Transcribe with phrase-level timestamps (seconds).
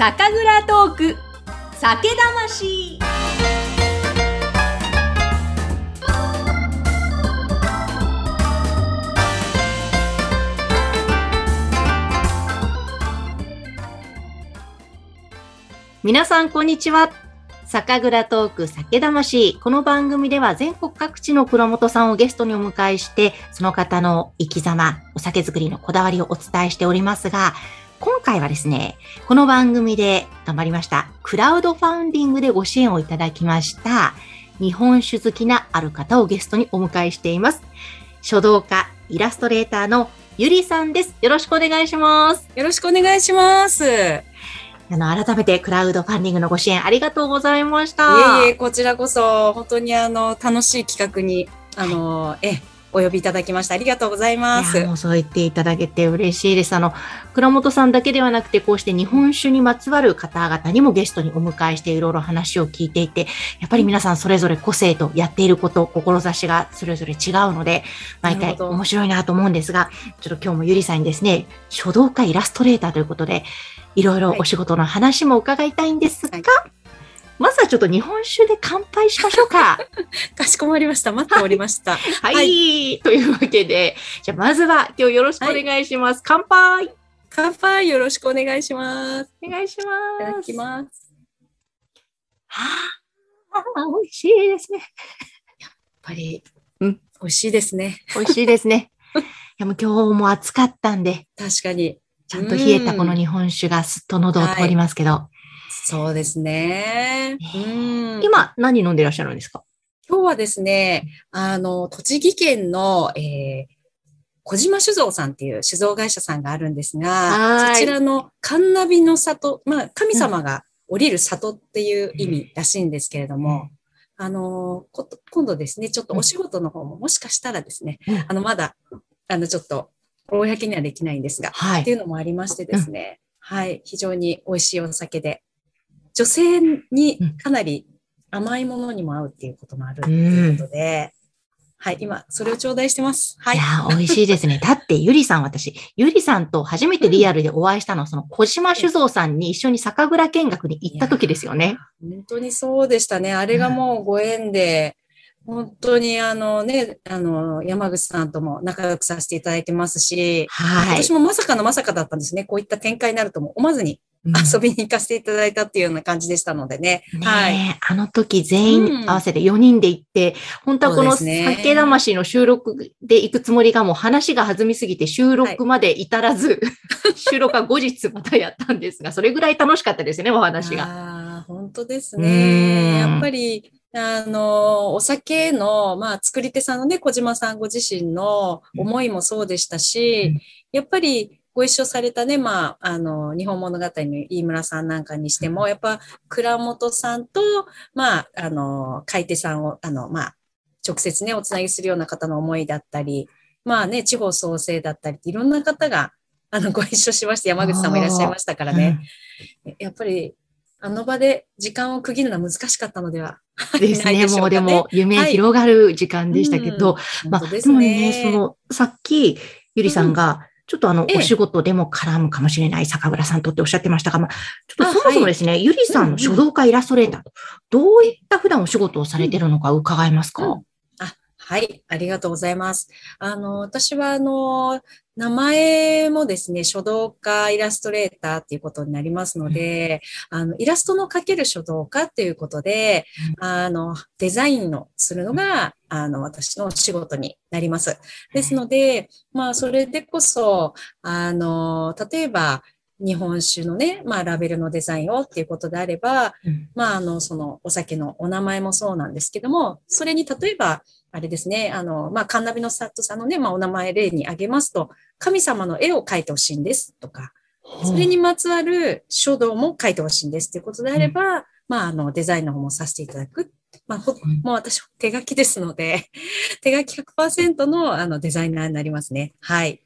[0.00, 1.16] 酒蔵トーク。
[1.74, 2.98] 酒魂。
[16.02, 17.10] 皆さんこんにちは。
[17.66, 19.60] 酒蔵トーク酒魂。
[19.60, 27.52] この番組では全国各地の黒本さんをゲストにお迎えして、その方の生き様、お酒作りのこだわりをお伝えしておりますが、
[28.00, 28.96] 今回はですね、
[29.28, 34.14] この番組で頑張りました、クラウドファウンディングでご支援をいただきました、
[34.58, 37.62] 日本酒好きなある方をゲストにお迎えしています。
[38.22, 40.08] 書道家、イラストレーターの
[40.38, 41.14] ゆりさんです。
[41.20, 42.48] よろしくお願いします。
[42.56, 43.84] よろしくお願いします。
[44.90, 48.42] あの、改めてクラウドファンディングのご支援ありがとうございました。
[48.42, 53.74] いえいえ、こちらこそ、本当にあの、楽しい企画に、あの、え、お呼びいただきました。
[53.74, 54.84] ありがとうございます。
[54.84, 56.74] もうそう言っていただけて嬉しいです。
[56.74, 56.92] あの、
[57.34, 63.26] 倉本さんだけではなくて、こうして日本酒にまつわる方々にもゲストにお迎えしていろいろ話を聞いていて、
[63.60, 67.84] やっぱり皆さんそれぞれ個性とやっていること、志がそれぞれ違うので、
[68.22, 73.44] 毎回面白いなと思うんですが、ちょっと今日もゆりさんにですね、書道家イラストレーターということで、
[73.96, 76.42] いろいろお仕事の話も伺いたいんですが、はい、
[77.40, 79.78] まずはちょっと日本酒で乾杯しましょうか。
[80.36, 81.10] かしこまりました。
[81.10, 81.96] 待っておりました。
[81.96, 82.34] はい。
[82.34, 86.20] はい、というわけで、じゃあまずは今日よろしくお願いします。
[86.22, 86.94] 乾杯
[87.30, 89.30] 乾杯よろしくお願いします。
[89.42, 89.84] お願いしま
[90.18, 90.22] す。
[90.22, 91.14] いただきます。
[92.48, 92.62] は
[93.52, 93.62] あ、
[94.02, 94.78] 美味しいですね。
[95.60, 95.70] やっ
[96.02, 96.44] ぱり、
[96.80, 97.96] うん、美味しいですね。
[98.14, 98.92] 美味しいですね。
[99.16, 99.20] い
[99.56, 101.26] やもう今日も暑かったんで。
[101.38, 101.98] 確かに。
[102.28, 105.10] ちゃんと冷えたこの日本酒がすっと喉を通りますけど。
[105.10, 105.29] はい、
[105.70, 107.38] そうですね。
[108.22, 109.62] 今、何飲んでいらっしゃるんですか？
[110.08, 113.66] 今日はですね、あの、栃木県の、えー、
[114.42, 123.68] 小島酒造さんっていう酒造会社さんがあるんですが、そちらのカンナビの里、まあ、神様が降りる里っていう意味らしいんですけれども、
[124.18, 124.86] うん、あの、
[125.30, 128.74] 今度ですね、ちょっとお仕事の方ももしかしたらですね、うん、あの、まだ、
[129.28, 129.90] あの、ちょっと
[130.28, 135.44] 公にはできないんですが、はい、っていうのもありましてですね、うん、はい、非常に美味しいお酒で、
[136.20, 136.60] 女性
[136.90, 137.86] にかなり
[138.30, 141.14] 甘いものにも合うっていうこともあるということで、
[141.78, 143.38] はい、今、それを頂戴してます。
[143.40, 143.56] はい。
[143.56, 144.60] いや、美味しいですね。
[144.62, 151.78] だって、ゆりさん、私、ゆりさんと初めてリアルでお会いしたのは、その、小島酒造さんに一緒に酒蔵見学に行った時ですよね。
[152.02, 153.32] 本当にそうでしたね。
[153.32, 154.94] あれがもうご縁で、
[155.46, 161.02] 本当にあのね、あの、山口さんとも仲良くさせていただいてますし、はい。
[161.02, 162.44] 私もまさかのまさかだったんですね。
[162.44, 167.04] こういった展開になるとも思わずに遊びに行かせていただいたっていうような感じでしたのでね。
[167.14, 167.54] ねはい。
[167.88, 176.60] あの時全員合わせて4人で行って、うん、本当はこの酒魂の収録で行くつもりがもう話が弾みすぎて収録まで至らず、
[177.04, 180.84] はい、収録は後日またやったんですが、それぐらい楽しかったですね、お話が。
[180.84, 182.98] ああ、本当ですね。
[182.98, 190.36] やっぱり、あの、お酒の、まあ、作り手さんのね、小島さんご自身の思いもそうでしたし、
[190.72, 196.00] やっぱりご一緒されたね、まあ、あの、日本物語の飯村さんなんかにしても、やっぱ、
[196.30, 197.42] 倉本さんと、
[197.92, 200.36] まあ、あの、買い手さんを、あの、まあ、
[200.88, 203.28] 直接ね、おつなぎするような方の思いだったり、
[203.62, 206.14] まあね、地方創生だったり、いろんな方が、
[206.50, 208.98] あの、ご一緒しまして、山口さんもいらっしゃいましたからね。
[209.78, 210.34] やっぱり、
[210.82, 213.38] あの場で時間を区切るのは難しかったのでは？
[213.78, 214.26] ですね。
[214.28, 216.96] もうでも夢広がる時間でしたけど、
[217.28, 219.38] まあ、でもね、その、さっき、
[219.74, 224.30] ゆりさんが、ちょっとあの、お仕事でも絡むかもしれない酒蔵さんとっておっしゃってましたが、まあ、
[224.68, 227.32] ちょっとそもそもですね、はい、ゆりさんの書道家イラストレーターと、
[227.70, 230.62] どういった普段お仕事をされてるのか伺えますか、うん
[231.50, 232.88] はい、ありがとうございます。
[233.18, 234.80] あの、私は、あの、
[235.16, 240.00] 名前もですね、書道家、イラストレーターっていうことになりますので、
[240.30, 243.04] うん、あの、イラストの描ける書道家っていうことで、
[243.40, 247.98] うん、あの、デザインをするのが、あの、私の仕事になります。
[248.32, 252.62] ですので、まあ、それでこそ、あの、例えば、
[253.00, 267.32] 日本酒のね、まあ、ラベルのデザインをっていうことであれば、うん、まあ、あの、そのお酒のお名前もそうなんですけども、それに例えば、あれですね、あの、まあ、カンナビのサットさんのね、まあ、お名前例に挙げますと、神様の絵を描いてほしいんですとか、
[267.84, 273.52] それにまつわる書道も書いてほしいんですということであれば、うん、まあ、あの、デザインの方もさせていただく。
[273.86, 274.12] まあ、ほ、
[274.42, 276.08] もう私、手書きですので、
[276.62, 279.34] 手書き100%のあのデザイナーになりますね。
[279.40, 279.80] はい。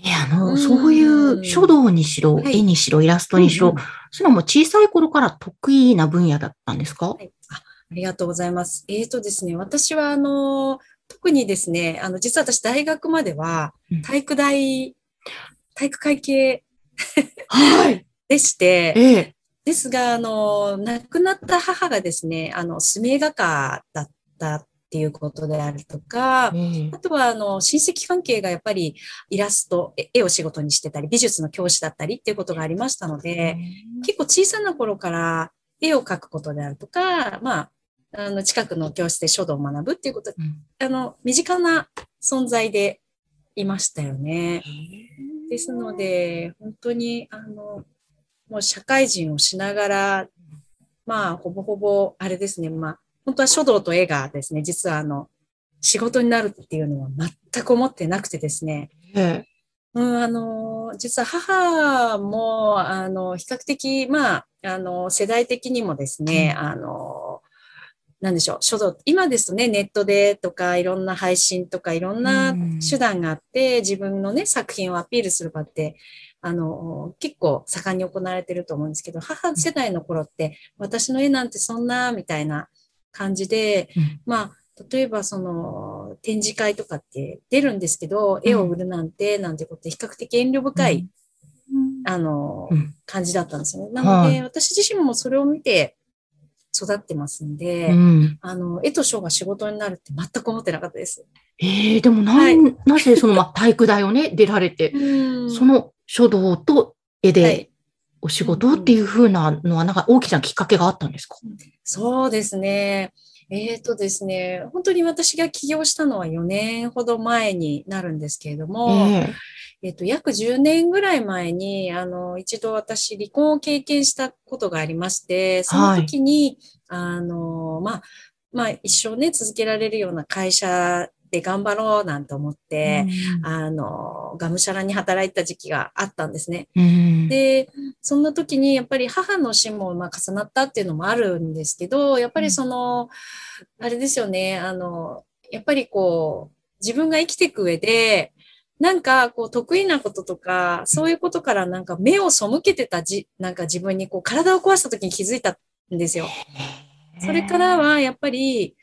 [0.00, 3.82] え、あの、そういう書道にしろ、はい、絵にしろ、イラストにしろ、うんうん、
[4.12, 7.62] それはもう小さい頃から得意な分野だったんですか、はい、あ
[7.94, 8.84] りがとうございます。
[8.88, 14.94] えっ、ー、とですね、私はあの、特にですね、あの、実は私大学までは体育大、うん、
[15.74, 16.64] 体育会系
[17.48, 28.96] はい、 でして、ええ、ですが、あの、亡くなった母がですね、あの、墨絵画家だったっていうことであるとか、えあとは、あの、親戚関係がやっぱり
[29.30, 33.56] イラスト、え絵を仕事にしてたり、美術の教師だったりっていうことがありましたので、
[34.04, 37.70] 結構小さな頃から絵を描くことであるとか、まあ、
[38.12, 40.62] あの、近くの教室で書道を学ぶっていうこと、うん。
[40.78, 41.88] あの、身近な
[42.22, 43.00] 存在で
[43.54, 44.62] いましたよね。
[45.50, 47.84] ですので、本当に、あの、
[48.48, 50.28] もう社会人をしながら、
[51.06, 55.28] まあ、ほぼほぼ、あれですね、まあ、本当は書道と絵がですね、実はあの、
[55.80, 57.08] 仕事になるっていうのは
[57.52, 59.44] 全く思ってなくてですね、え
[59.94, 67.27] うん、あの、実は母も、あの、比較的、まあ、あの、世代的にもですね、あの、
[68.20, 72.78] なんでしょう、書道、今ですとね、ネットでとか、いろんな配信とか、いろんなうん。
[72.80, 75.96] 手段があって、自分のね、作品をアピールする場って、
[76.40, 82.68] あの、結構盛んに行われてると思うんですけど、母世代の頃って、私の絵なんてそんな、みたいな
[83.12, 84.20] 感じで、うん。
[84.26, 84.56] まあ、
[84.90, 91.08] 例えばその展示会とかって出るんですけど、絵を売るなんて、なんてことで比較的遠慮深い、
[92.04, 92.94] あの、うん。
[93.06, 93.92] 感じだったんですよね。
[93.92, 95.97] なので、は私自身もそれを見て
[96.76, 98.38] 育ってますんで、うん。
[98.40, 101.24] あの、絵と書が仕事になるって全く思ってなかったです。
[101.58, 102.56] ええでもなん、はい。
[102.86, 107.68] なぜその、まあ、 体育大をね、出られて、その、の書道と絵はでい、
[108.22, 111.36] お仕事っていう風なのは、なんか大きなきっかけがあったんですか？
[111.84, 113.12] そうですね。
[113.50, 119.32] えっ、とですね、本当に私が起業したのは4年ほど前になるんですけれども、え
[119.82, 126.58] えっと、約10年ぐらい前に、あの、一度私、離婚を経験したことがありまして、その時に、
[126.88, 128.02] あの、まあ、
[128.52, 133.06] まあ、一生ね、続けられるような会社で頑張ろうなんて思っえて、
[133.42, 136.68] あの、がむしゃらに働いた時期があったんですね。
[136.74, 137.28] うん。
[137.28, 137.68] で、
[138.00, 143.08] そんな時にやっぱり母の死もまあ重なったっていうのもあるんですけど、やっぱりその、
[143.80, 148.32] あれですよね、あの、やっぱりこう、自分が生きていく上で、
[148.80, 155.58] なんかこう得意なこととか、そういうことからなんか目を背けてたじ、なんか自分にこう体を壊した時に気づいた
[155.94, 156.26] んですよ。
[157.20, 158.76] それからはやっぱり、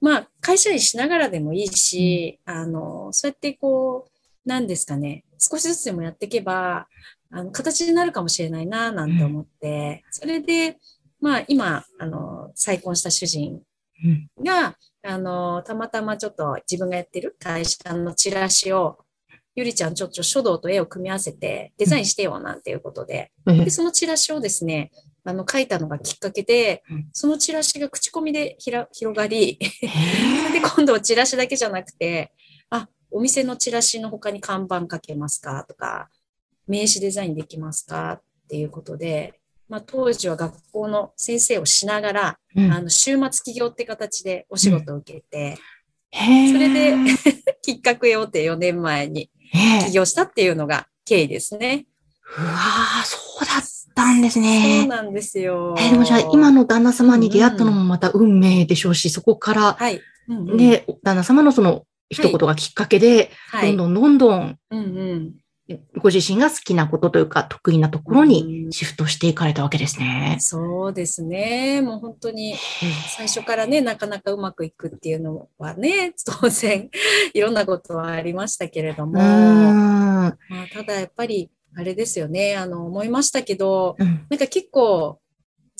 [0.00, 6.88] まあ会社員しながらでもいいし、あの、そうやってこう、なんですかね、少しずつでもやっていけば、
[7.30, 10.78] あの、形になるかもしれないな、なんて思って、それで、
[11.20, 13.60] まあ今、あの、再婚した主人
[14.04, 14.28] うん。
[14.44, 19.03] が、あの、たまたまちょっと自分がやってる会社のチラシを、
[19.56, 24.90] ゆりちゃんちょっと書道と絵を組み合わせてデザインしてよなんていうことで、ええで、そのチラシをですね、
[25.24, 29.68] あの、書いたのがきっかけでうん、そのチラシが口コミでひら広がり、へ
[30.48, 32.32] それ で今度はチラシだけじゃなくて、
[32.70, 36.10] あ、お店のチラシの他に看板かけますかとか、
[36.66, 42.72] 名刺デザインできますかっていうことで、まあ当時は学校の先生をしながら、えうん。
[42.72, 45.58] あの、週末起業って形でお仕事を受けて、
[46.10, 46.94] へえそれで
[47.62, 49.22] きっかけをって4年前に。
[49.22, 49.33] ええ
[49.86, 51.86] 起業したっていうのが経緯ですね。
[52.38, 53.62] うわあ、そうだっ
[53.94, 54.86] たんですそうね。
[54.86, 55.74] なんですよ。
[55.78, 60.00] えーでもじゃあ、今の旦那様に出会ったのもまた運命でしょうし、そこから、はい。
[60.28, 63.76] うんうん、ね、旦那様のその一言がきっかけで、はい。
[63.76, 64.84] どんどんどんどんうんう
[65.14, 65.34] ん。
[65.98, 70.36] ご自身が好きなことというか得意なところにうんシフトしていかれたわけですね。
[70.40, 71.80] そうですね。
[71.80, 72.54] もう本当に
[73.16, 76.90] 最初からね、なかなかうまくいくっていうのはね、当然
[77.32, 79.12] いろんなことはありましたけれどうも。
[79.14, 80.36] まあ、
[80.72, 85.20] ただやっぱりあれですよね、あの思いましたけど、うんなんか結構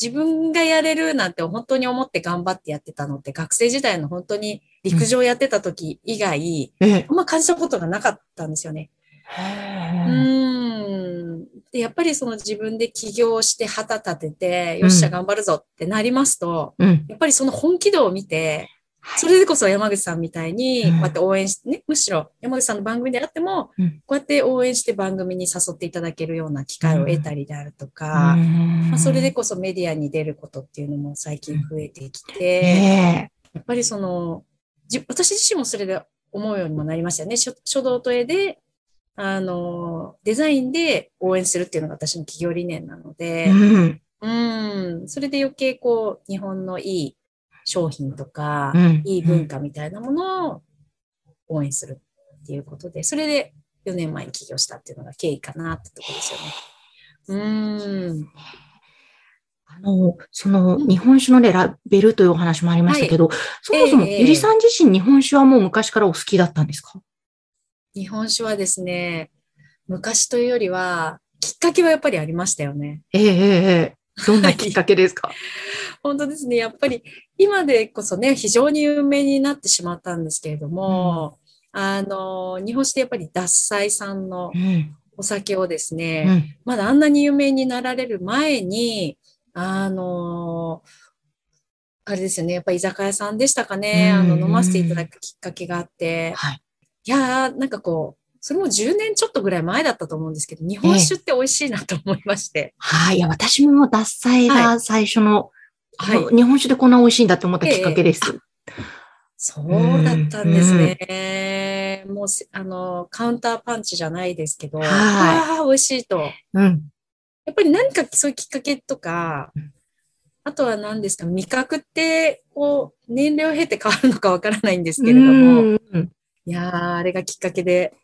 [0.01, 7.07] 自分がやれるなんて本当に思って頑張ってやってたのって学生時代の本当に陸上やってた時以外、ええ。
[7.09, 8.91] あんま感じたことがなかったんですよね。
[9.39, 11.45] うん。
[11.73, 14.81] で、やっぱりその自分で起業して旗立てて、うん。
[14.83, 17.07] よっしゃ頑張るぞってなりますと、えうん。
[17.09, 18.69] やっぱりその本気度を見て、
[19.19, 20.91] それでこそ山口さんみたいに、うん。
[20.93, 24.03] こうやって応援してね、むしろ山口さんの番組であっても、うん。
[24.07, 28.91] こうやって応援して番組に誘っていただけるような機会を得たりであるとか、うん。
[28.91, 33.31] まあ、それでこそメディアに出ることっていうのも最近増えてきて、え。
[33.53, 34.45] やっぱりその、
[34.87, 36.01] じ私自身もそれで
[36.33, 37.37] 思うようにもなりましたよね。
[37.37, 38.59] 書書道と絵で、
[39.17, 44.01] あの、デザインで応援するっていうのが私の企業理念なのえで、うん。
[44.21, 47.17] うん、それで余計こう、日本のいい
[47.65, 50.63] 商品とか、うんいい文化みたいなものを
[51.49, 52.01] 応援する
[52.43, 53.55] っていうことで、それで
[53.87, 56.55] 4年前に起業したっていうのが経緯かなってところですよね。
[57.29, 58.29] うん。
[59.67, 63.31] あの、そのうん日本酒のね、ラベルというお話もありましたけど、
[63.63, 67.01] そもそもええゆりさん自身日本酒はもう昔からお好きだったんですか？
[67.95, 69.31] 日本酒はですね、
[69.87, 73.03] 昔というよりは、きっかけはやっぱりありましたよね。
[73.13, 73.35] ええええ
[73.97, 73.97] え
[74.27, 75.31] どんなきっかけですか、
[76.03, 76.57] 本当ですね。
[76.57, 77.03] やっぱり
[77.37, 81.39] 今でこそね、非常に有名になってしまったんですけれども、
[81.73, 84.53] うん、あの、日本酒でやっぱり獺祭さんの
[85.17, 89.19] お酒をですね、うん、まだあんなに有名になられる前に、
[89.53, 90.83] あの、
[92.05, 96.64] あれですよね、やっぱり居酒屋さんでしたかね、あの、飲ませていただくきっかけがあって、はい、
[97.07, 102.59] いやー、なんかこう、それも10年ちょっとぐらい前だったと思うんですけど、日本酒って美味しいなと思いまして。
[102.59, 103.17] ええ、はい。
[103.17, 105.51] いや、私も脱菜が最初の、
[105.97, 108.21] はい、日本酒でこんな美味しいんだって思ったきっかけです。
[108.69, 108.73] え、
[109.37, 109.71] そう
[110.05, 112.05] だったんですね。
[112.09, 116.31] もう、あの、カウンターパンチじゃないですけど、はい、ああ、美味しいと。
[116.55, 116.83] うん。
[117.47, 119.53] やっぱり何かそういうきっかけとか、
[120.45, 125.79] あとは何ですか、味覚って、こう、年齢を経て変わるのかわからないんですけれども、
[126.47, 127.95] いやー、あれがきっかけで、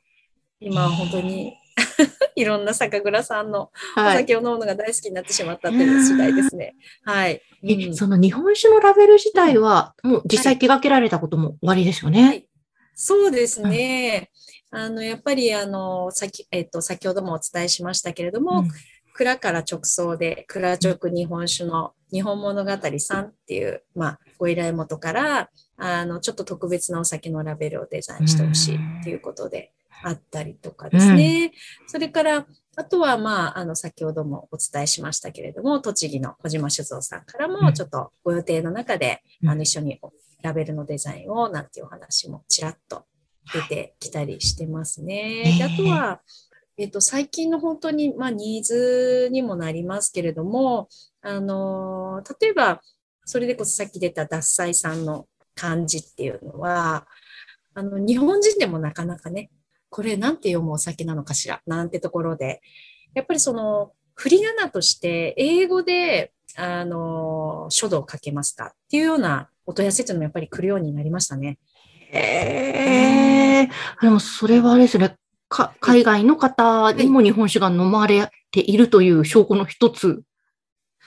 [0.61, 1.55] 今本当に
[2.37, 6.75] いろんな酒蔵さんのお酒を飲むのが大好きになってしまったっていう次第ですね。
[7.05, 7.43] はい。
[7.63, 12.27] え、うん、その日本酒のラベル自体は、もう実際手掛けられたことも終わりですよね？
[12.27, 12.49] はい、
[12.95, 14.31] そうですね。
[14.73, 18.69] うん、あの、やっぱり、あの、先、えっ、と、先ほどもお伝えしましたけれども、うん、
[19.13, 31.53] 蔵から直送で、蔵直日本酒の日本物語さんっていう、まあ、ご依頼元から、あの、ちょっと特別なお酒のラベルをデザインしてほしいっていうことで、あったりとかですね。
[31.83, 40.01] うん、それから、あとは、まあ、あの、先ほどもお伝えしましたけれども、栃木の小島酒造さんからも、ちょっとご予定の中で、うん、あの、一緒に
[40.41, 43.05] ラベルのデザインを、なんていうお話もちらっと
[43.53, 45.55] 出てきたりしてますね。
[45.59, 46.23] であとは、
[46.79, 50.89] えっと、最近の本当に、まあ、ニーズにもなりますけれども、
[51.21, 52.81] あの、例えば、
[53.25, 57.07] それでこそさっき出た獺祭さんの漢字っていうのは、
[57.75, 59.51] あの、日本人でもなかなかね、
[59.89, 62.61] これなんて読むお酒なのかしらなんてところで、
[63.15, 71.59] やっぱりその、振り仮名として英語で、あの、書道を書けますかっていうようなお問い合わせっていうのもやっぱり来るようになりましたね。
[72.13, 73.71] へえ。
[74.01, 75.17] でもそれはあれですね。
[75.49, 80.23] か海外の方にも日本酒が飲まれているという証拠の一つ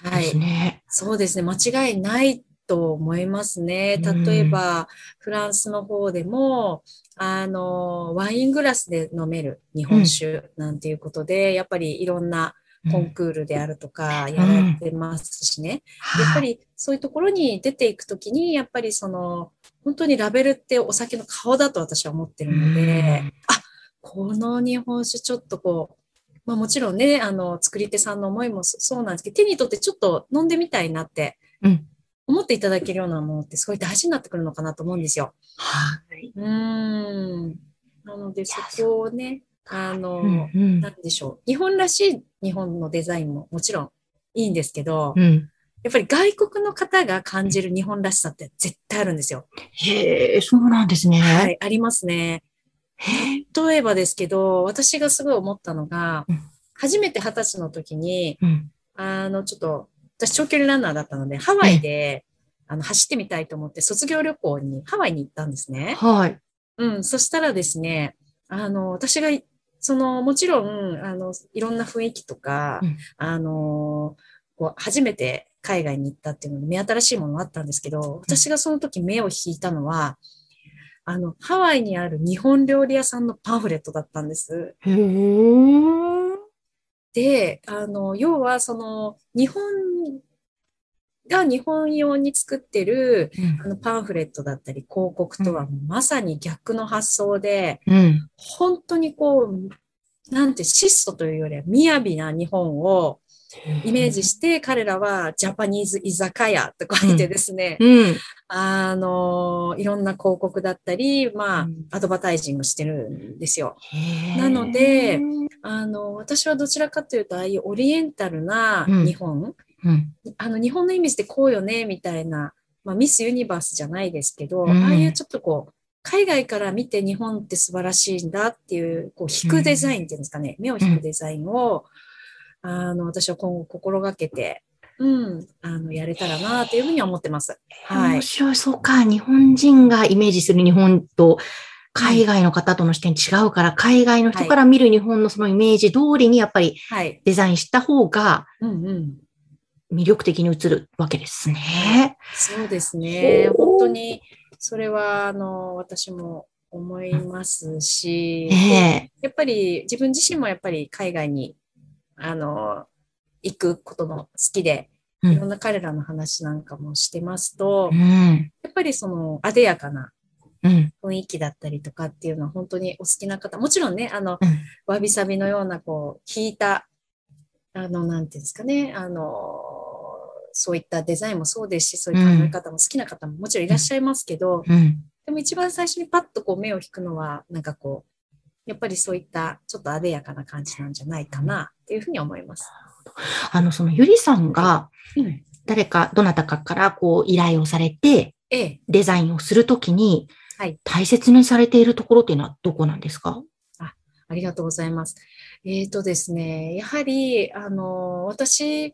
[0.04, 0.82] はい。
[0.88, 1.44] そうですね。
[1.44, 3.98] 間違いないと思いますね。
[3.98, 4.88] 例えば、
[5.20, 6.84] フランスの方でも、
[7.16, 12.56] あの、ワイングラスで飲める日本酒なんていうことで、うん、やっぱりいろんな
[12.92, 15.84] コンクールであるとかやられてますしね。
[16.16, 19.52] うん、やっぱりそういうところに出ていくときに、やっぱりその、
[19.84, 22.86] 本当にラベルってお酒の顔だと私は思ってるので、う
[23.26, 23.62] ん、あ、
[24.02, 26.03] この日本酒ちょっとこう、
[26.46, 31.38] まあもちろんね、あの、作り手さんの思いもそうなんですけど、手に取ってちょっと飲んでみたいなって
[32.28, 35.34] 思っていただけるようなものってすごい大事になってくるのかなと思うんですよ。
[35.58, 36.32] はい。
[36.36, 37.60] うん。
[38.04, 41.42] なのでそこをね、あの、うんうん、なんでしょう。
[41.46, 43.90] 日本らしい日本のデザインももちろん
[44.34, 45.50] いいんですけど、うん、
[45.84, 49.48] やっぱり外国の方が感じる日本らしさって絶対あるんですよ。
[49.72, 51.20] へえ、そうなんですね。
[51.20, 52.44] はい、ありますね。
[52.98, 56.40] 例えばですけど、私がすごい思ったのが、うん、
[56.74, 62.26] 初めて二十歳の時に、うん、あの、ちょっと私長距離ランナーだったので、ハワイで、
[62.68, 65.96] あの、走ってみたいと思って卒業旅行にハワイに行ったんですね。
[65.98, 66.40] はい。
[66.78, 68.16] うん、そしたらですね、
[68.48, 69.30] あの、私が、
[69.80, 74.16] その、もちろん、あの、いろんな雰囲気とか、うん、あの、
[74.56, 80.18] こう、初めて海外に行ったっていうので、目新しいものがあったんですけど、私がその時目を引いたのは、
[81.06, 84.76] あの、ハワイにある日本料理屋さんのパンフレットだったんです。
[84.80, 84.92] へ
[87.14, 89.62] で、あの、要は、その、日本
[91.30, 93.32] が日本用に作ってる、
[93.64, 101.64] あのパンフレットだったり広告とはまさに逆の発想で、うん、本当にこう、なんて質素というよりは
[102.00, 103.20] 雅な日本を
[103.84, 107.90] イメージして、彼らはジャパニーズ居酒屋と書いてですね、うん。
[107.90, 108.16] うん、
[108.48, 113.78] あの、いろんな広告だったり、まあ、アドバタイジングしてるんですよ。
[114.38, 115.20] なので、
[115.62, 131.86] あの、私はどちらかというと、ああいうオリエンタルな日本、うん、あの、日本のイメージってこうよね、みたいな、まあ、ミスユニバースじゃないですけど、うん、ああいうちょっとこう、海外から見て日本って素晴らしいんだっていう、こう、引くデザインっていうんですかね、目を引くデザインを、
[132.64, 134.64] あの、私は今後心がけて、
[134.98, 137.60] うん、あの、やれたらなというふうに思ってます。
[137.86, 138.14] はい。
[138.14, 139.04] 面白い、そうか。
[139.04, 141.38] 日本人がイメージする日本と、
[141.94, 146.80] 海外の方との視点違うから、海外の人から見る日本のそのイメージ通りにやっぱり
[147.24, 148.48] デザインした方が、
[149.92, 152.18] 魅力的に映るわけですね。
[152.34, 153.50] そうですね。
[153.56, 154.22] 本当に、
[154.58, 161.56] それは、あの、私も思いますし、えー、やっぱり自分自身もやっぱり海外に、
[162.24, 162.86] あの、
[163.42, 164.90] 行くことも好きで、
[165.22, 168.52] いろんな彼らの話なんかもしてますと、うん。
[168.62, 170.12] やっぱりその、あでやかな
[170.64, 170.94] うん。
[171.04, 176.88] 雰囲気だったりとかっていうのは本当にお好きな方、もちろんね、あの、うんわびさびのような、こう、引いた、
[177.74, 179.62] あの、なんていうんですかね、あの、
[180.52, 185.04] そういったデザインもそうですし、そういう考え方も好きな方ももちろんいらっしゃいますけど、うん。
[185.26, 188.13] でも一番最初にパッとこう目を引くのは、なんかこう、
[188.66, 192.70] やっぱりそういったちょっとあでやかな感じなんじゃないかなっていうふうに思います。
[193.52, 195.44] あの、そのゆりさんがうん。
[195.66, 198.80] 誰か、どなたかからこう依頼をされて、ええ。
[198.90, 200.28] デザインをするときに
[200.58, 203.42] はい、大切にされているところっていうのはどこなんですか？
[203.80, 205.16] ありがとうございます。
[205.66, 208.94] えーとですね、やはり、あの、私、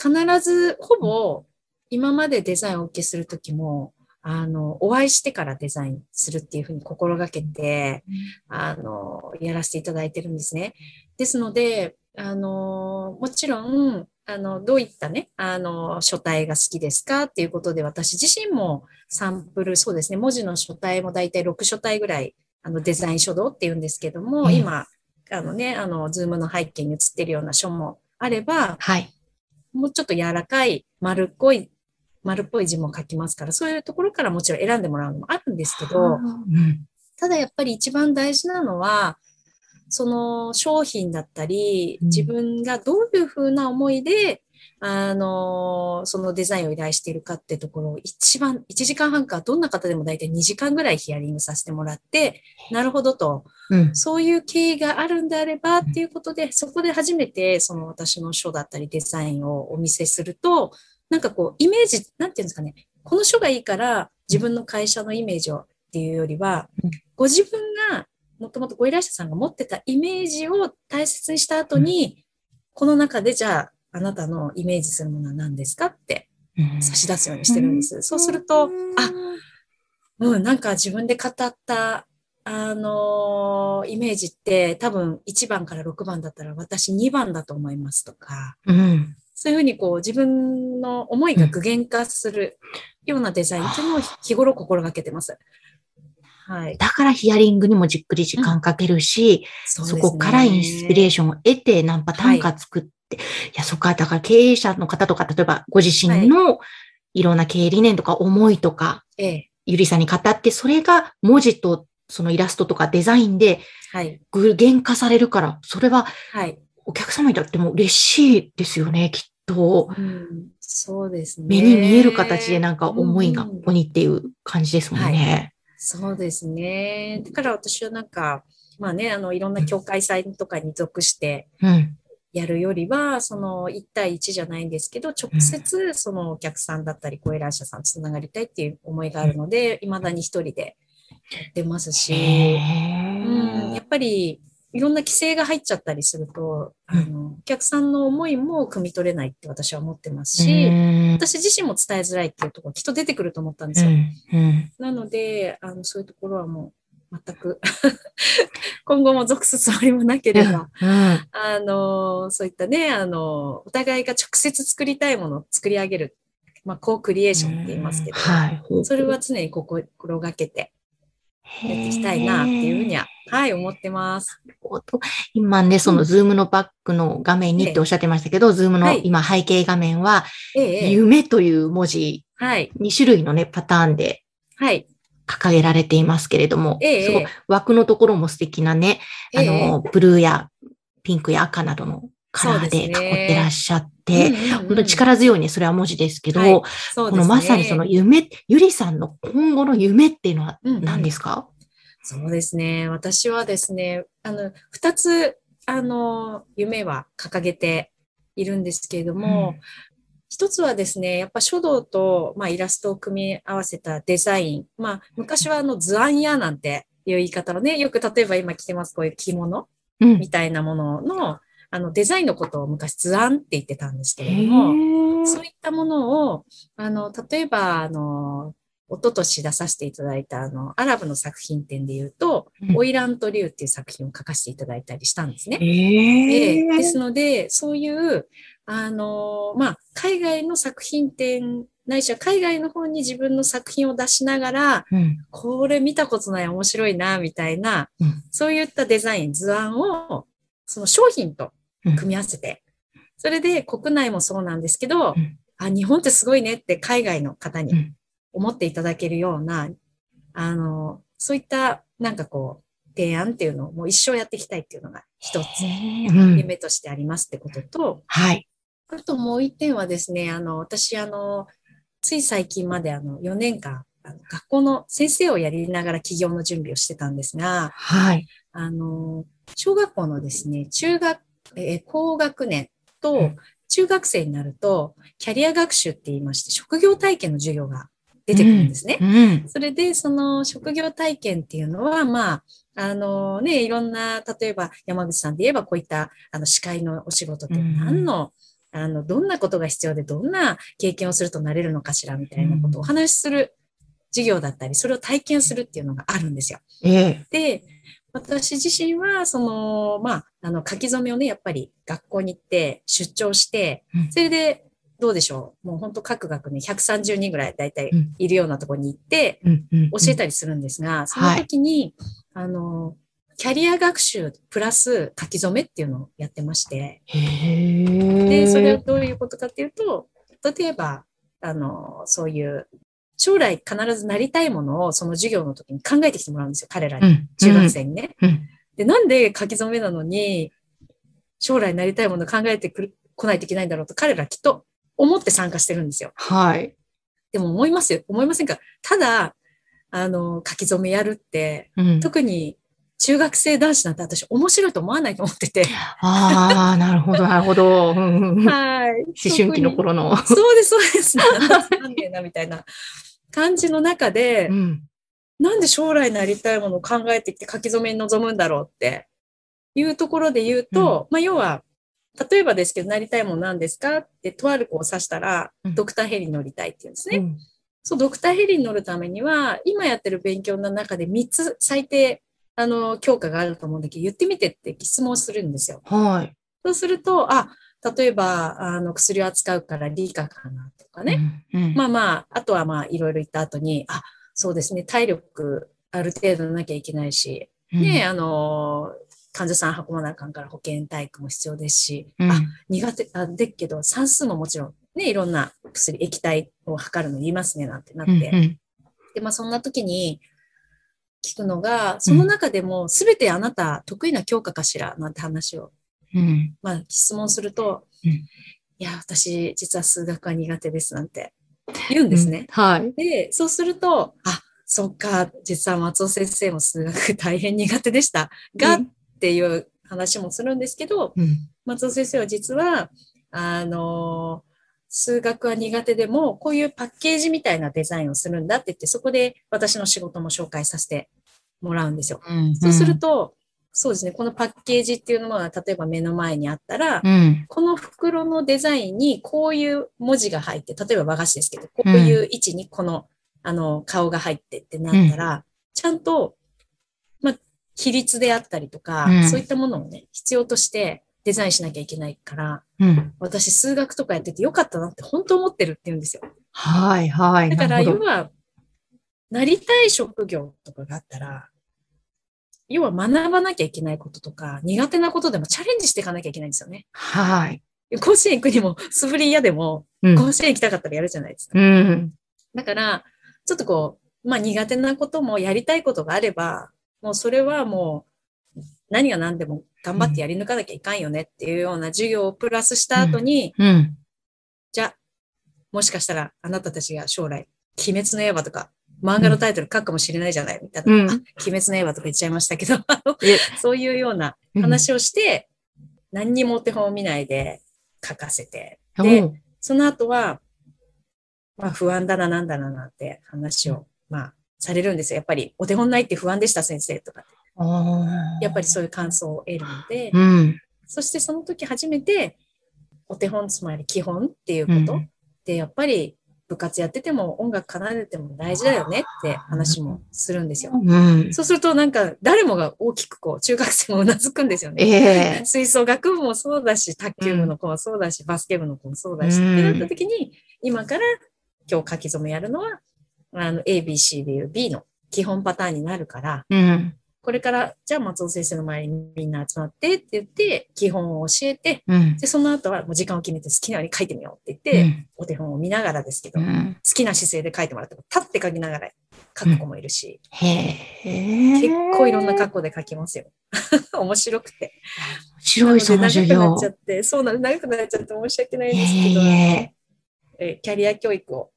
[0.00, 1.44] 必ず、ほぼ、
[1.90, 8.04] 今までデザインをお受けするときも、あの、お会いしてからデザインするっていうふうに心がけて、
[8.48, 10.74] あの、やらせていただいてるんですね。
[11.18, 24.86] ですので、あの、もちろん、あの、どういったね、あの、書体が好きですかっていうことで、私自身もサンプル、そうですね、文字の書体もだいたい6書体ぐらい、あの、デザイン書道っていうんですけども、うん今、
[25.30, 29.12] あのね、あの、ズームの背景に映ってるような書もあれば、はい。
[29.72, 31.71] もうちょっと柔らかい、丸っこい、
[32.22, 36.86] 丸っぽい字も書きますから、そういうところからもちろん選んでもらうのもあるんですけど、うん。
[37.18, 39.18] ただやっぱり一番大事なのは、
[39.88, 44.42] その商品だったり、うん自分がどういうふうな思いで、
[44.80, 53.94] あの、そのデザインを依頼しているかってところを一番、1時間半か、どんな方でも大体2時間ぐらいヒアリングさせてもらって、なるほどと、うん。
[53.94, 60.72] そういう経緯があるんであればっていうことで、そこで初めてその私の書だったりデザインをお見せすると、
[61.12, 68.06] なんかこう、イメージ、なんていうんですかね、この書がいいから自分の会社のイメージをっていうよりはうん、ご自分が、
[68.38, 72.24] もともとご依頼者さんが持ってたイメージを大切にした後に、
[72.72, 75.86] この中でじゃあ、あなたのイメージするものは何ですか？
[75.86, 76.82] ってうん。
[76.82, 78.00] 差し出すようにしてるんです。
[78.00, 78.68] そうすると、あ、
[80.18, 81.34] うん、なんか自分で語っ
[81.66, 82.06] た、
[82.44, 89.14] あのーイメージって多分1番から6番だったら私2番だと思いますとか、うん。
[89.34, 92.58] そういうふうにこう自分の思いが具現化する
[93.06, 95.36] ようなデザインっていうのを日頃心がけてます。
[96.46, 96.76] はい。
[96.76, 103.18] だからヒアリングにもじっくり時間かけるし、そそこからインスピレーションを得て何パターンか作って、い、
[103.54, 106.58] や、そっか、だから経営者の方とか、例えばご自身の
[107.14, 109.48] いろんな経営理念とか思いとか、ええ。
[109.64, 113.60] ゆりさんに語って、それが文字とそのイラストとかデザインで
[113.92, 114.20] はい。
[114.30, 116.58] 具現化されるから、それははい。
[116.84, 119.88] お客様にとっても嬉しいですよね、きっと。
[119.96, 121.46] うん、そうですね。
[121.48, 125.52] 目に見える形でなんか思いがうんここにっていう感じですもんね。
[125.76, 127.22] そうですね。
[127.24, 128.44] だから私はなんか、
[128.78, 131.96] まあね、あの、いろんな協会祭とかに属してうん。
[132.32, 140.76] やるよりは、その1対1じゃないんですけど、直接そのお客さんだったり、ご依頼者さんつながりたいっていう思いがあるので、未だに一人で
[141.30, 144.40] やってますし、へうん、やーっぱり
[144.72, 151.12] いろんな規制が入っちゃったりすると、あの、お客さんの思いも汲み取れないって私は思ってますし、うん。
[151.12, 153.90] 私自身も伝えづらいっていうところきっと出てくると思ったんでうすよ。
[154.78, 156.72] なので、あの、そういうところはも
[157.12, 157.60] う全く
[158.86, 160.88] 今後も属すつもりもなければ、うん。
[161.32, 166.16] あの、そういったね、あの、お互いが直接作りたいものを作り上げる、
[166.64, 168.62] まあ、 co-creation って言いますけど、はい。
[168.84, 169.86] それは常に心
[170.18, 170.72] がけて
[171.62, 174.40] やっていきたいなっていうふうには、はい、思ってます。
[175.34, 179.02] 今ね、その Zoomのバックの画面にっておっしゃってましたけど、 Zoomのはい。
[179.04, 184.22] 今背景画面は、夢という文字、はい、2種類のね、パターンで
[184.62, 184.86] はい、
[185.26, 189.00] 掲げられていますけれども、ええすごい枠のところも素敵なね、
[189.34, 190.48] あええの、ブルーや
[191.02, 196.54] ピンクや赤などのカラーで囲ってらっしゃって、うんうんうん本当に力強いね、それは文字ですけど、はい。
[196.54, 196.60] ね。
[196.96, 201.48] このまさにその夢、ゆりさんの今後の夢っていうのはうんうん何ですか、
[202.02, 202.88] そうですね。
[202.88, 207.92] 私はですね、あの、二つ、あの、夢は掲げて
[208.34, 209.54] いるんですけれども、
[210.28, 214.64] 一つはですね、やっぱ書道と、まあ、イラストを組み合わせたデザイン。
[214.78, 219.68] まあ、昔はあの図案屋なんていう言い方をね、よく例えば今着てますこういう着物
[220.00, 220.18] うん。
[220.18, 221.38] みたいなものの、
[221.74, 225.26] あのデザインのことを昔図案って言ってたんですけへれども、ー。
[225.26, 226.44] そういったものを、
[226.76, 228.54] あの、例えば、あの、
[228.90, 232.76] 一昨年出させていただいた、あの、アラブの作品展で言うと、うん。
[232.76, 235.56] オイラントリュウっていう作品を書かせていただいたりしたんですね。
[235.62, 238.28] えーですので、そういう、
[238.66, 245.24] あの、まあ、海外の作品展、ないしは海外の方に自分の作品を出しながら、うん。
[245.30, 248.22] これ見たことない面白いな、みたいな、うん。
[248.30, 250.26] そういったデザイン、図案を、
[250.66, 251.50] その商品と
[251.82, 252.62] 組み合わせて、
[253.16, 255.38] それで国内もそうなんですけど、うん。
[255.58, 257.96] あ、日本ってすごいねって海外の方にうん。
[258.32, 259.68] 思っていただけるような、
[260.32, 268.48] あの、そういったなんかこう、提案っていうのをもう一生やっていきたいっていうのが一つ夢としてありますってことと、はい。
[268.88, 271.46] あともう一点はですね、あの、私、あの、
[272.02, 278.26] つい最近まであの、4年間、あの学校の先生をやりながら起業の準備をしてたんですが、はい。
[278.52, 279.24] あの、
[279.56, 281.20] 小学校のですね、中学、
[281.56, 282.68] えー高学年
[283.00, 283.36] とうん
[283.72, 287.88] 中学生になると、キャリア学習って言いまして、職業体験の授業が
[288.26, 288.98] 出てくるんですね。
[289.00, 289.48] うん。
[289.48, 298.34] それで、その職業体験っていうのは、まあ、あのね、いろんな、例えば山口さんで言えばこういったあの司会のお仕事ってうん何の、
[298.72, 303.54] あの、どんなことが必要でどんな経験をするとなれるのかしらみたいなことをお話しする
[304.10, 306.58] 授業だったり、それを体験するっていうのがあるんですよ。
[306.82, 307.26] ええ。
[307.30, 307.62] で、
[308.12, 314.66] 私自身は、その、まあ、あの、書き初めをね、やっぱり学校に行って、出張してうん、それで、
[315.00, 315.66] どうでしょう？
[315.66, 319.90] もう本当各学年130人ぐらいだいたいうんいるようなところに行って、うんうん。
[319.90, 321.94] 教えたりするんですが、その時に、
[322.34, 322.94] あの、
[323.36, 327.02] キャリア学習プラス書き初めっていうのをやってまして。
[328.28, 330.06] で、それはどういうことかっていうと、
[330.56, 331.04] 例えば、
[331.40, 332.68] あの、そういう、
[333.16, 337.06] 将来必ずなりたいものをその授業の時に考えてきてもらうんですよ、彼らに。
[337.06, 338.16] うん中学生にね。
[338.22, 340.52] うんで、なんで書き初めなのに、
[341.38, 344.64] 将来なりたいものを考えてくる、来ないといけないんだろうと彼らきっと
[344.96, 346.12] 思って参加してるんですよ。
[346.14, 346.76] はい。
[347.32, 348.02] でも思いますよ。
[348.08, 348.58] 思いませんか？
[348.82, 349.34] ただ、
[349.90, 352.00] あの、書き初めやるって、うん。
[352.00, 352.56] 特に
[352.98, 355.64] 中学生男子なんて私面白いと思わないと思ってて。
[356.00, 357.94] ああ、なるほど、なるほど。
[357.94, 359.28] はい。
[359.28, 360.16] 春期の頃の。
[360.16, 361.16] そうです、そうです。
[361.16, 362.64] なんでな、みたいな
[363.30, 364.82] 感じの中でう、ん。
[365.38, 369.08] なんで将来なりたいものを考えてきて書き初めに臨むんだろうって
[369.74, 371.62] いうところで言うと、まあ要は、
[372.30, 377.18] 例えばですけど、なりたいもの何ですかって、とある子を指したら、うんドクターヘリに乗りたいって言うんですね。
[377.18, 377.38] うん
[377.84, 382.22] そう、ドクターヘリに乗るためには、今やってる勉強の中で3つ最低、
[382.54, 385.82] あの、教科があると思うんだけど、言ってみてって質問するんですよ。
[385.84, 386.36] はい。
[386.64, 387.50] そうすると、あ、
[387.96, 391.44] 例えば、あの、薬を扱うから理科かなとかね。
[391.52, 391.64] うん。
[391.64, 394.02] うんまあまあ、あとはまあ、いろいろ言った後に、あ、
[394.34, 398.92] そうですね、体力ある程度なきゃいけないし、ね、あの、
[399.32, 402.30] 患者さん運ばなあかんから保健体育も必要ですし、うん。
[402.30, 408.12] あ、苦手、あ、でっけど、算数ももちろん、ね、いろんな薬、液体を測るの言いますね、なんてなって。
[408.12, 408.58] うんうん。
[409.14, 410.20] で、まあそんな時に
[411.24, 414.96] 聞くのが、その中でも全てあなた得意な教科かしら？
[414.98, 415.72] なんて話を、
[416.14, 416.56] うん。
[416.62, 418.10] まあ質問すると、うん。
[418.10, 418.26] い
[418.78, 421.32] や、私実は数学は苦手ですなんて
[421.88, 422.46] 言うんですね。
[422.50, 422.92] はい。
[422.94, 431.36] で、そうすると、あ、そっか、実は松尾先生も数学大変苦手でしたが、うんっていう話もするんですけど、うん。
[431.64, 432.90] 松尾先生は実は、
[433.30, 434.42] あの、
[434.88, 441.08] 数学は苦手でも、こういうパッケージみたいなデザインをするんだって言って、そこで私の仕事も紹介させて
[441.60, 442.20] もらうんですよ。
[442.28, 443.34] うんそうすると、
[443.74, 447.46] そうですね、このパッケージっていうのは、例えば目の前にあったら、うん。
[447.48, 453.06] この袋のデザインにこういう文字が入って、例えば和菓子ですけど、こういう位置にこの、
[453.42, 456.36] あの、顔が入ってってなったら、ちゃんと、
[457.22, 457.34] まあ、
[457.74, 463.14] 比率であったりとか、うんそういったものをね、必要としてデザインしなきゃいけないから、うん。
[463.20, 466.22] 私数学とかやっててよかったなって本当思ってるって言うんですよ。
[466.50, 467.48] はい、はい。
[467.48, 468.30] だから、要は、
[469.30, 471.48] なりたい職業とかがあったら、
[472.68, 476.86] 要は学ばなきゃいけないこととか、苦手なことでもチャレンジしていかなきゃいけないんですよね。
[476.92, 477.62] はい。
[478.00, 480.16] 甲子園行くにも素振り嫌でも、うん。
[480.16, 481.58] 甲子園行きたかったらやるじゃないですか。
[481.58, 482.12] うん。
[482.54, 483.04] だから、
[483.44, 486.70] ちょっとこう、まあ苦手なこともやりたいことがあれば、
[487.02, 488.06] もうそれはも
[488.56, 493.96] う何が何でも頑張ってやり抜かなきゃいかんよねっていうような授業をプラスした後に、うん。
[494.70, 494.96] じゃあ、
[495.72, 497.48] もしかしたらあなたたちが将来、
[497.78, 498.70] 鬼滅の刃とか、
[499.02, 500.92] 漫画のタイトル書くかもしれないじゃないみたいな。
[500.92, 501.10] うん。
[501.10, 502.76] あ、鬼滅の刃とか言っちゃいましたけど、
[503.60, 505.48] そういうような話をして、
[506.12, 507.60] 何にもお手本を見ないで
[508.04, 510.40] 書かせて、でその後は、
[511.56, 515.16] まあ不安だな、なんだな、なんて話を、まあ、されるんですよ。
[515.16, 517.24] やっぱり、お手本ないって不安でした、先生とか
[518.40, 520.60] やっぱりそういう感想を得るので、うん。
[520.86, 522.36] そしてその時初めて、
[523.08, 525.10] お手本、つまり基本っていうこと、うん。
[525.44, 526.16] で、やっぱり
[526.52, 530.72] 部活やってても音楽奏でても大事だよねって話もするんですよ。
[530.74, 531.32] うん。
[531.32, 534.84] そうするとなんか誰もが大きくこう中学生もうなずくんですよね。
[534.84, 535.44] ええ。
[535.46, 541.00] 吹奏楽部もそうだし、卓球部の子もそうだし、バスケ部の子もそうだし、うんってなった時に、今から
[541.70, 542.80] 今日書き初めやるのは、
[543.34, 546.94] あの、A, B, C でいう B の基本パターンになるから、うん。
[547.22, 552.16] これから、じゃあ松尾先生の前にみんな集まってって言って、基本を教えて、うん。
[552.16, 558.90] で、その後はもう時間を決めて好きなように書いてみようってう言って、んお手本を見ながらですけど、好うんきな姿勢で書いてもらっても、立って書きながら
[559.38, 560.20] 書く子もいるし。
[561.04, 563.26] 結構いろんな格好で書きますよ。
[563.94, 564.72] 面白くて。
[565.36, 566.68] 面白い、その授業長くなっちゃ。
[566.70, 569.72] って、そうなの、長くなっちゃって申し訳ないんですけど、いえ。
[570.40, 571.52] えーキャリア教育を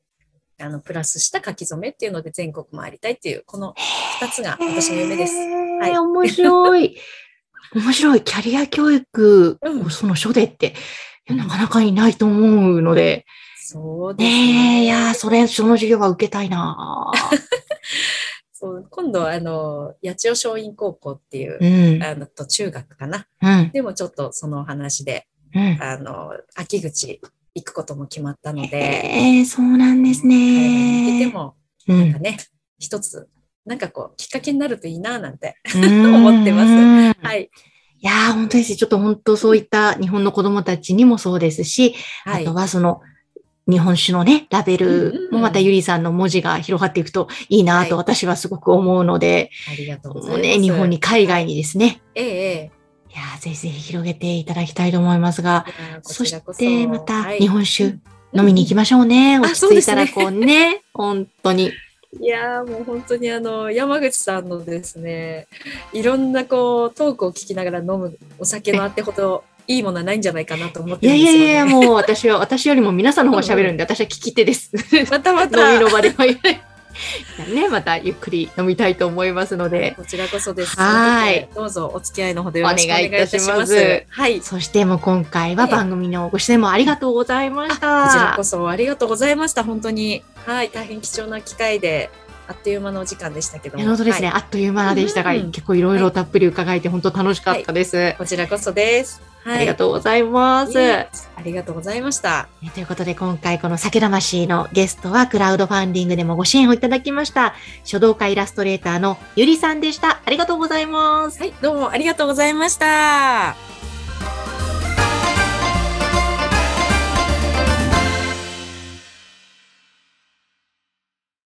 [0.60, 3.74] あのプラスした書き初めっていうので全国回りたいっていう、この
[4.22, 5.34] 2つが私の夢です。
[5.80, 6.98] はい面白い。
[7.76, 8.24] 面白い。
[8.24, 10.76] キャリア教育うんをその書でって、
[11.28, 13.26] いやなかなかいないと思うので。
[13.58, 14.84] そうですね。
[14.84, 17.12] いや、それ、その授業は受けたいな
[18.54, 22.04] そう今度はあの、八千代松陰高校っていう、うん。
[22.04, 23.28] あのと中学かな。
[23.42, 23.72] うん。
[23.74, 25.78] でもちょっとその話で、うん。
[25.82, 27.20] あの、秋口
[27.56, 31.32] 行くことも決まったので、ええ、そうなんです彼らに向けてね。
[31.32, 31.56] も、
[31.88, 32.00] うん。
[32.00, 32.38] なんかね、
[32.78, 33.28] 一つ、
[33.66, 35.56] なんかこう、きっかけになるといいな、なんて。
[35.74, 37.50] 思思ってますははい。
[38.00, 38.76] いやー、本当ですね。
[38.76, 42.54] ちょっと本当そういった日本の子供たちにもそうですし、はいあと。
[42.54, 43.02] はその、
[43.68, 50.42] 日本酒のね、ラベルもまたゆりさんの文字が広がっていくといいなとは私はすごく思うので、ありがとうございます。
[50.44, 52.72] ね、日本に海外にですね、ええ、ええ。
[53.10, 55.66] いやーぜひぜひ広げていただきたいと思いますが、
[56.04, 57.96] そしてまたはい日本酒
[58.36, 59.38] 飲みに行きましょうね。
[59.38, 61.72] ん落ち着いたらこうね、本当に。
[62.20, 65.48] いやーもう本当にあの山口さんのですね
[65.94, 71.24] いろんなこうトークを聞きながら飲むお酒のあてほどいいものはないんじゃないかなと思っいてね。
[71.24, 74.72] やいやいや、もう私は、私よりも皆さんの方が喋るんで、私は聞き手です。
[75.10, 76.75] またまた 飲みの場では。
[77.54, 80.76] ね、またゆっくり飲みたいと思いますので、こちらこそです。
[80.78, 84.06] はいどうぞお付き合いのほどよろしくお願いいたします。
[84.10, 84.40] はい。
[84.40, 88.44] こそしてもう今回は番組のご出演もありがとうございましちらたこ。
[88.44, 89.64] そありがとうございました。
[89.64, 90.24] 本当に。
[90.46, 90.70] はい。
[90.70, 92.10] 大変貴重な機会で、
[92.48, 93.84] あっという間のお時間でしたけども。
[93.84, 98.16] 本当ですね、はいあっという間でしたが、うん結構いろいろたっぷり伺えて本当楽しかったです。
[98.18, 99.22] こちらこそです。
[99.46, 99.58] はい。
[99.58, 100.78] ありがとうございます。
[100.80, 101.08] あ
[101.44, 102.50] りがとうございました。
[102.64, 107.54] えということで今回この酒魂のゲストはクラウドファンディングでもご支援をいただきました
[107.84, 110.22] 書道家イラストレーターのゆりさんでした。
[110.26, 111.40] ありがとうございます。
[111.40, 111.54] はい。
[111.62, 113.56] どうもありがとうございました。